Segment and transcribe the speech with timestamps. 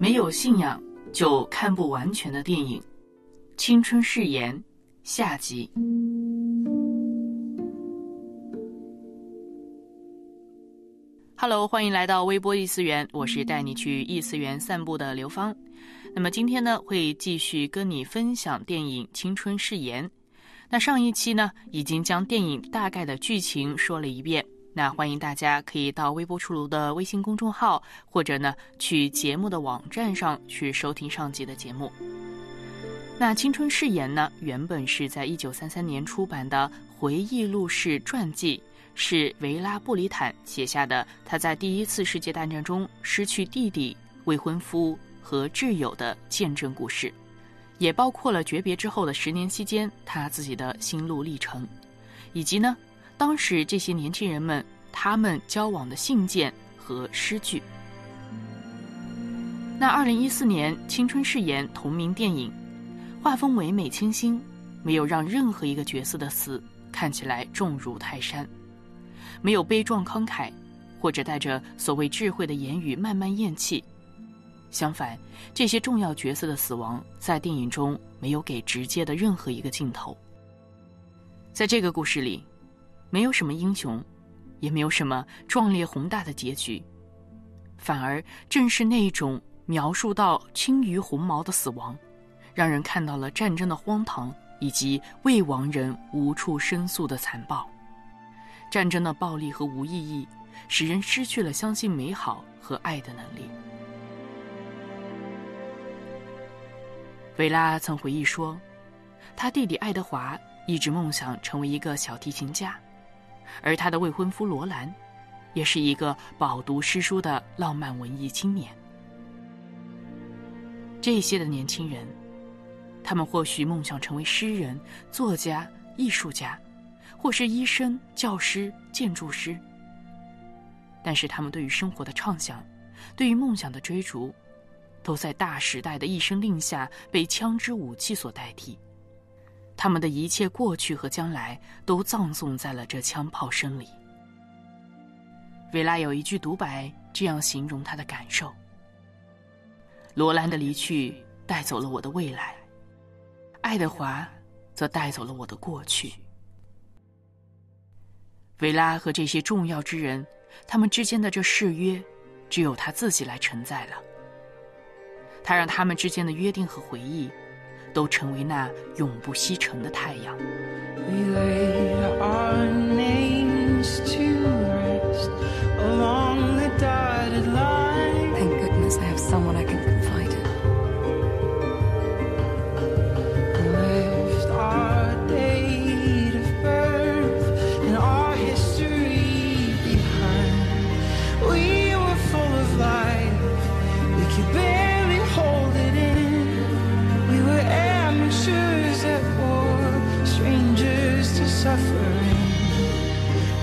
[0.00, 0.80] 没有信仰
[1.12, 2.80] 就看不完全的电影
[3.56, 4.56] 《青春誓言》
[5.02, 5.68] 下集。
[11.36, 15.52] Hello，欢迎来到微波异次元，我是带你去异次元散步的刘芳。
[16.14, 20.04] 那么今天呢，会继续跟你分享电影《青春誓言》。
[20.70, 24.46] 那上一期呢，已经将电影大概的剧情说了一遍。
[24.78, 31.90] 那欢迎大家可以到微波出炉的微信公众号，或者呢去节目的网站上去收听上集的节目。
[33.18, 38.62] 那《青春誓言》呢，原本是在一九三三年出版的回忆录式传记，
[38.94, 47.12] 是维拉布里坦写下的他在第一次世界大战中失去弟弟、未婚夫和挚友的见证故事，
[47.78, 51.66] 也包括了诀别之后的十年期间他自己的心路历程，
[52.32, 52.76] 以及呢。
[53.16, 54.64] 当时这些年轻人们，
[55.00, 57.62] 他们交往的信件和诗句。
[59.78, 62.52] 那二零一四年《青春誓言》同名电影，
[63.22, 64.42] 画风唯美清新，
[64.82, 66.60] 没有让任何一个角色的死
[66.90, 68.44] 看起来重如泰山，
[69.40, 70.52] 没有悲壮慷慨，
[70.98, 73.84] 或者带着所谓智慧的言语慢慢咽气。
[74.72, 75.16] 相反，
[75.54, 80.16] 这些重要角色的死亡在电影中没有给直接的任何一个镜头。
[81.52, 82.42] 在这个故事里。
[83.10, 84.04] 没有什么英雄，
[84.60, 86.82] 也没有什么壮烈宏大的结局，
[87.76, 91.96] 反而正是那种描述到轻于鸿毛的死亡，
[92.54, 97.68] 让人看到了战争的荒唐以及未亡人无处申诉的残暴。
[98.70, 100.26] 战争的暴力和无意义，
[100.68, 103.48] 使人失去了相信美好和爱的能力。
[107.38, 108.58] 维拉曾回忆说，
[109.36, 110.36] 他弟弟爱德华
[110.66, 112.78] 一直梦想成为一个小提琴家。
[113.62, 114.92] 而他的未婚夫罗兰，
[115.54, 118.72] 也是一个饱读诗书的浪漫文艺青年。
[121.00, 122.06] 这些的年轻人，
[123.04, 124.78] 他们或许梦想成为诗人、
[125.10, 125.66] 作家、
[125.96, 126.58] 艺术家，
[127.16, 129.58] 或是医生、教师、建筑师。
[131.02, 132.62] 但是他们对于生活的畅想，
[133.16, 134.34] 对于梦想的追逐，
[135.02, 138.78] 都在大时代的一声令下被枪支武器所代替。
[139.78, 143.88] 他们的一切过去和将来都葬送在了这枪炮声里。
[145.72, 148.52] 维拉有一句独白这样形容他的感受
[150.14, 152.56] ：“罗兰的离去带走了我的未来，
[153.60, 154.28] 爱德华
[154.74, 156.12] 则带走了我的过去。”
[158.58, 160.26] 维拉和这些重要之人，
[160.66, 162.02] 他们之间的这誓约，
[162.50, 163.96] 只有他自己来承载了。
[165.44, 167.30] 他让他们之间的约定和回忆。
[167.92, 170.36] 都成为那永不西沉的太阳。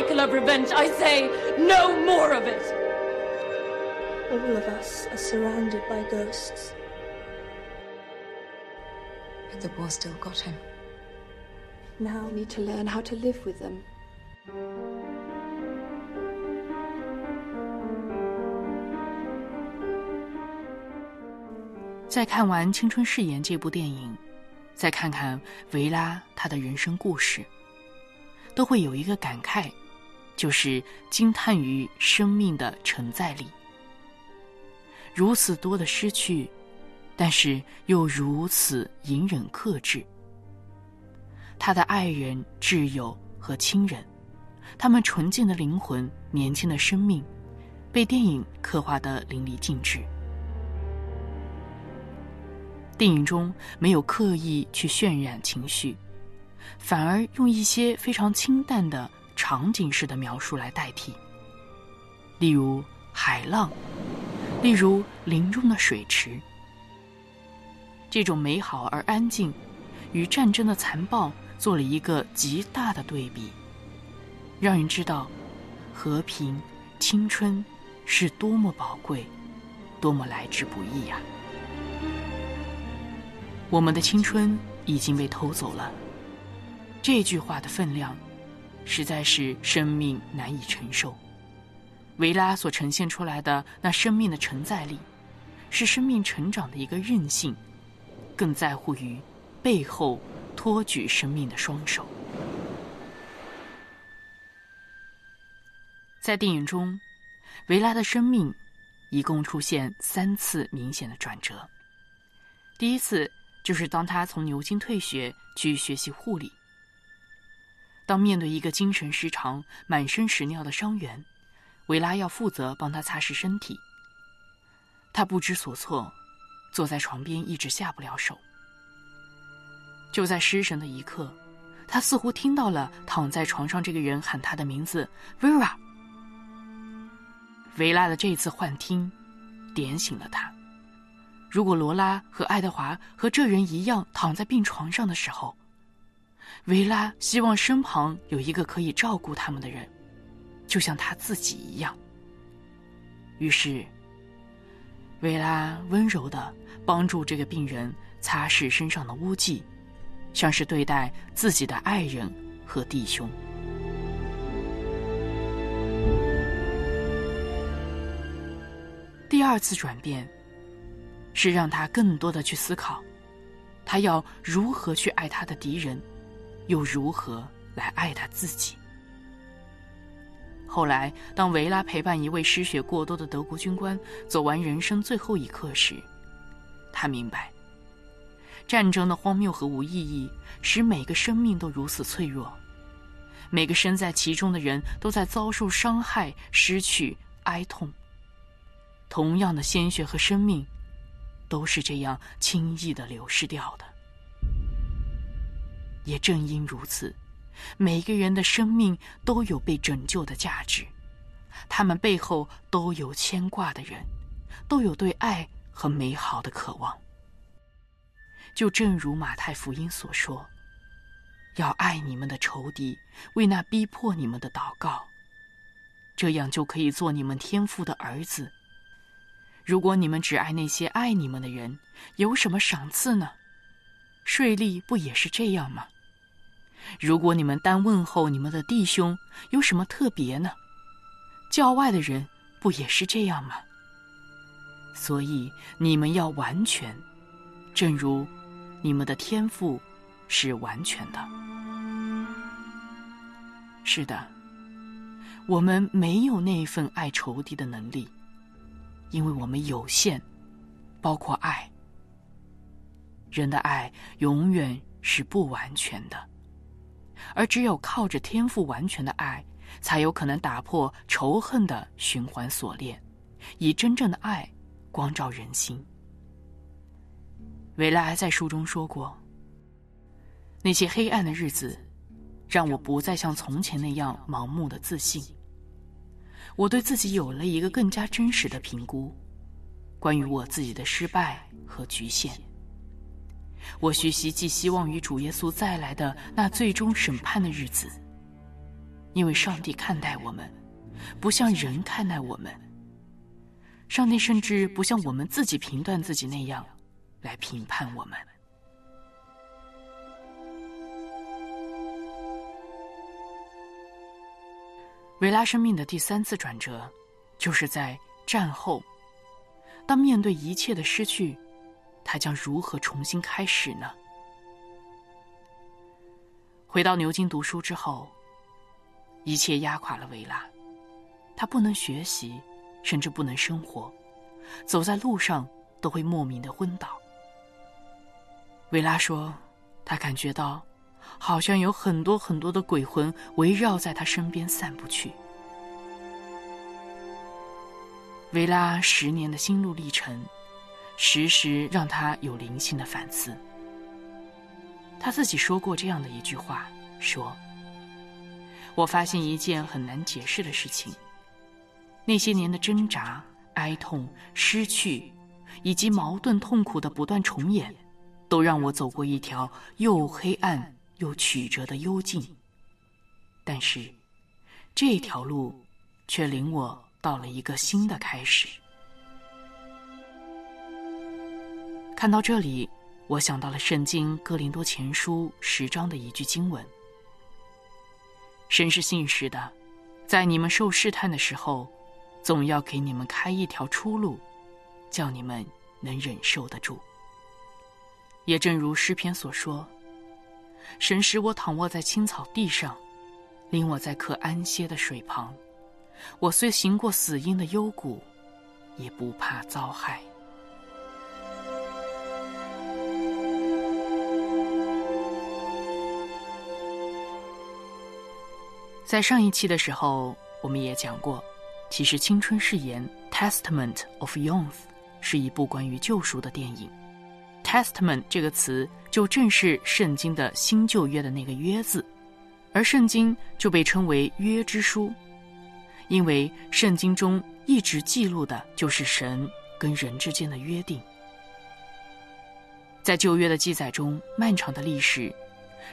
[0.00, 0.70] cycle of revenge.
[0.72, 1.28] I say,
[1.58, 2.62] no more of it.
[4.32, 6.72] All of us are surrounded by ghosts.
[9.50, 10.54] But the war still got him.
[11.98, 13.84] Now we need to learn how to live with them.
[22.10, 24.18] 在看完《青春誓言》这部电影，
[24.74, 25.40] 再看看
[25.70, 27.40] 维拉他的人生故事。
[28.52, 29.70] 都会有一个感慨，
[30.34, 33.46] 就是惊叹于生命的承载力。
[35.14, 36.50] 如此多的失去，
[37.14, 40.04] 但是又如此隐忍克制。
[41.60, 44.04] 他的爱人、挚友和亲人，
[44.76, 47.22] 他们纯净的灵魂、年轻的生命，
[47.92, 50.00] 被电影刻画得淋漓尽致。
[53.00, 55.96] 电影中没有刻意去渲染情绪，
[56.78, 61.14] 反而用一些非常清淡的场景式的描述来代替，
[62.38, 63.70] 例如海浪，
[64.62, 66.38] 例如林中的水池。
[68.10, 69.50] 这种美好而安静，
[70.12, 73.50] 与战争的残暴做了一个极大的对比，
[74.60, 75.26] 让人知道
[75.94, 76.60] 和平、
[76.98, 77.64] 青春
[78.04, 79.24] 是多么宝贵，
[80.02, 81.18] 多么来之不易呀！
[83.70, 85.92] 我们的青春已经被偷走了，
[87.00, 88.16] 这句话的分量，
[88.84, 91.16] 实在是生命难以承受。
[92.16, 94.98] 维拉所呈现出来的那生命的承载力，
[95.70, 97.54] 是生命成长的一个韧性，
[98.36, 99.16] 更在乎于
[99.62, 100.20] 背后
[100.56, 102.04] 托举生命的双手。
[106.20, 106.98] 在电影中，
[107.68, 108.52] 维拉的生命
[109.10, 111.54] 一共出现三次明显的转折。
[112.76, 113.30] 第一次。
[113.70, 116.50] 就是当他从牛津退学去学习护理，
[118.04, 121.24] 当面对一个精神失常、满身屎尿的伤员，
[121.86, 123.78] 维拉要负责帮他擦拭身体。
[125.12, 126.12] 他不知所措，
[126.72, 128.36] 坐在床边一直下不了手。
[130.10, 131.32] 就在失神的一刻，
[131.86, 135.08] 他似乎听到了躺在床上这个人喊他的名字
[135.40, 135.70] “Vera”。
[137.76, 139.08] 维拉的这次幻听，
[139.76, 140.52] 点醒了他。
[141.50, 145.52] 如果罗拉和爱德华和这人一样躺在病床上的时候，
[146.66, 149.88] 维拉希望身旁有一个可以照顾他们的人，
[150.68, 151.92] 就像他自己一样。
[153.38, 153.84] 于是，
[155.22, 156.54] 维拉温柔的
[156.86, 159.60] 帮助这个病人擦拭身上的污迹，
[160.32, 162.32] 像是对待自己的爱人
[162.64, 163.28] 和弟兄。
[169.28, 170.28] 第二次转变。
[171.42, 173.02] 是让他更多的去思考，
[173.86, 175.98] 他要如何去爱他的敌人，
[176.66, 177.42] 又如何
[177.74, 178.76] 来爱他自己。
[180.66, 183.98] 后来，当维拉陪伴一位失血过多的德国军官
[184.28, 185.96] 走完人生最后一刻时，
[186.92, 187.50] 他明白，
[188.68, 192.52] 战争的荒谬和无意义使每个生命都如此脆弱，
[193.48, 197.90] 每个身在其中的人都在遭受伤害、失去、哀痛。
[199.08, 200.62] 同样的鲜血和生命。
[201.50, 203.84] 都是这样轻易的流失掉的。
[206.04, 207.14] 也正因如此，
[207.76, 210.86] 每个人的生命都有被拯救的价值，
[211.68, 214.02] 他们背后都有牵挂的人，
[214.66, 216.96] 都有对爱和美好的渴望。
[218.54, 220.46] 就正如马太福音所说
[221.56, 222.96] ：“要爱你们的仇敌，
[223.34, 225.04] 为那逼迫你们的祷告，
[226.16, 228.50] 这样就可以做你们天父的儿子。”
[229.70, 231.78] 如果你们只爱那些爱你们的人，
[232.16, 233.30] 有什么赏赐呢？
[234.24, 235.84] 税吏不也是这样吗？
[236.98, 239.16] 如果你们单问候你们的弟兄，
[239.50, 240.50] 有什么特别呢？
[241.52, 242.26] 教外的人
[242.58, 243.58] 不也是这样吗？
[244.92, 246.92] 所以你们要完全，
[247.72, 248.26] 正如
[248.82, 249.80] 你们的天赋
[250.26, 251.28] 是完全的。
[253.84, 254.26] 是的，
[255.46, 258.08] 我们没有那份爱仇敌的能力。
[259.10, 260.20] 因为我们有限，
[261.00, 261.70] 包括爱。
[263.30, 266.16] 人的爱永远是不完全的，
[267.34, 269.44] 而只有靠着天赋完全的爱，
[269.80, 273.00] 才有可能打破仇恨的循环锁链，
[273.58, 274.50] 以真正的爱
[274.90, 275.84] 光照人心。
[277.76, 279.16] 维拉在书中说过
[280.60, 281.78] ：“那些黑暗的日子，
[282.48, 285.22] 让我不再像从前那样盲目的自信。”
[286.60, 289.16] 我对自己有了一个更加真实的评估，
[289.98, 292.38] 关于我自己的失败和局限。
[293.80, 297.88] 我学习寄希望于主耶稣再来的那最终审判的日子，
[299.14, 300.52] 因为上帝看待我们，
[301.18, 302.54] 不像人看待我们。
[303.88, 306.62] 上帝甚至不像我们自己评断自己那样，
[307.22, 308.18] 来评判我们。
[315.20, 316.90] 维拉生命的第三次转折，
[317.36, 318.82] 就是在战后。
[319.86, 321.36] 当面对一切的失去，
[322.02, 323.90] 他将如何重新开始呢？
[326.66, 328.08] 回到牛津读书之后，
[329.24, 330.48] 一切压垮了维拉，
[331.36, 332.40] 他不能学习，
[332.82, 333.92] 甚至不能生活，
[334.64, 335.46] 走在路上
[335.82, 336.98] 都会莫名的昏倒。
[338.70, 339.34] 维拉说，
[339.84, 340.62] 他感觉到。
[341.18, 345.12] 好像有很多很多的鬼魂围绕在他身边散不去。
[348.32, 350.24] 维拉十年的心路历程，
[350.96, 353.36] 时时让他有灵性的反思。
[355.00, 356.68] 他自己说过这样的一句话
[357.00, 357.36] ：“说，
[358.74, 360.92] 我发现一件很难解释的事情。
[362.04, 363.22] 那些年的挣扎、
[363.54, 365.12] 哀痛、失去，
[365.62, 367.74] 以及矛盾痛苦的不断重演，
[368.28, 372.24] 都让我走过一条又黑暗又曲折的幽径。
[373.44, 373.92] 但是，
[374.74, 375.52] 这条路
[376.08, 378.46] 却领我。”到了一个新的开始。
[381.96, 382.68] 看到这里，
[383.06, 386.62] 我想到了《圣经·哥林多前书》十章的一句经文
[388.50, 389.50] ：“神是信实的，
[390.06, 391.66] 在你们受试探的时候，
[392.22, 394.20] 总要给你们开一条出路，
[394.90, 395.42] 叫你们
[395.80, 396.78] 能忍受得住。”
[398.26, 399.66] 也正如诗篇所说
[400.78, 402.76] ：“神使我躺卧在青草地上，
[403.50, 405.34] 领我在可安歇的水旁。”
[406.18, 408.00] 我虽行过死荫的幽谷，
[408.78, 410.00] 也不怕遭害。
[418.86, 421.22] 在上一期的时候，我们也讲过，
[421.68, 422.82] 其实《青春誓言》
[423.14, 424.46] （Testament of Youth）
[425.02, 426.70] 是一部关于救赎的电影。
[427.50, 431.84] Testament 这个词就正是圣经的新旧约的那个“约”字，
[432.52, 434.94] 而圣经就被称为约之书。
[435.88, 439.28] 因为圣经中一直记录的就是神
[439.58, 440.80] 跟人之间的约定，
[442.84, 445.12] 在旧约的记载中，漫长的历史，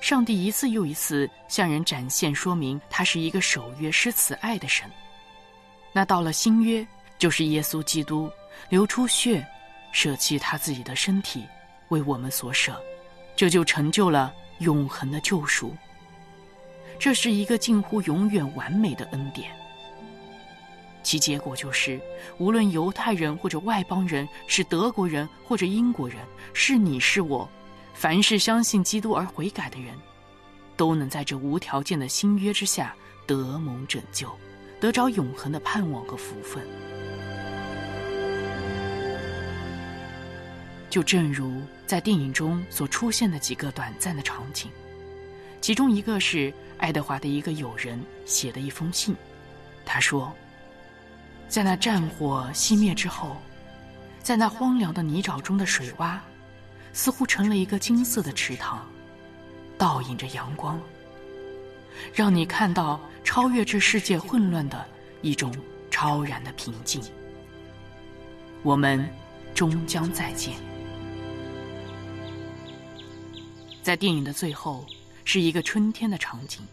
[0.00, 4.88] 上帝一次又一次向人展现说明他是一个守约施慈爱的神。
[5.92, 6.86] 那到了新约，
[7.18, 8.30] 就是耶稣基督
[8.68, 9.44] 流出血，
[9.90, 11.44] 舍弃他自己的身体
[11.94, 12.76] 为我们所舍，
[13.36, 15.72] 这就成就了永恒的救赎。
[16.98, 19.48] 这是一个近乎永远完美的恩典。
[21.04, 22.00] 其结果就是，
[22.38, 26.18] 无论犹太人或者外邦人，是德国人或者英国人，
[26.52, 27.48] 是你是我，
[27.92, 29.94] 凡是相信基督而悔改的人，
[30.76, 32.92] 都能在这无条件的新约之下
[33.24, 34.28] 得蒙拯救，
[34.80, 36.66] 得着永恒的盼望和福分。
[40.94, 44.70] 就正如在电影中所出现的几个短暂的场景，
[45.60, 49.12] 其中一个是爱德华的一个友人写的一封信，
[49.84, 50.32] 他说。
[51.48, 53.36] 在那战火熄灭之后，
[54.22, 56.16] 在那荒凉的泥沼中的水洼，
[56.92, 58.88] 似乎成了一个金色的池塘，
[59.76, 60.80] 倒映着阳光，
[62.12, 64.86] 让你看到超越这世界混乱的
[65.22, 65.52] 一种
[65.90, 67.02] 超然的平静。
[68.62, 69.04] 我们
[69.56, 70.54] 终将再见。
[73.84, 74.84] 在电影的最后，
[75.26, 76.66] 是一个春天的场景。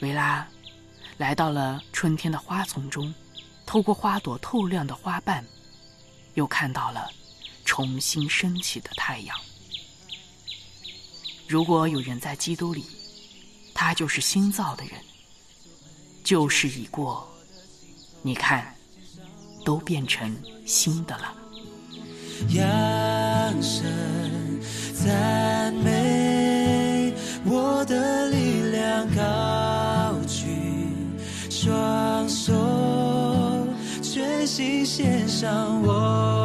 [0.00, 0.46] 维拉
[1.18, 3.12] 来到了春天的花丛中。
[3.64, 5.42] 透过花朵透亮的花瓣，
[6.34, 7.10] 又看到了
[7.64, 9.36] 重新升起的太阳。
[11.48, 12.84] 如果有人在基督里，
[13.72, 14.94] 他就是新造的人，
[16.22, 17.26] 旧事已过，
[18.20, 18.76] 你看，
[19.64, 20.36] 都变成
[20.66, 21.34] 新的了。
[22.50, 23.82] 扬声
[24.92, 25.51] 赞
[35.42, 36.41] 像我。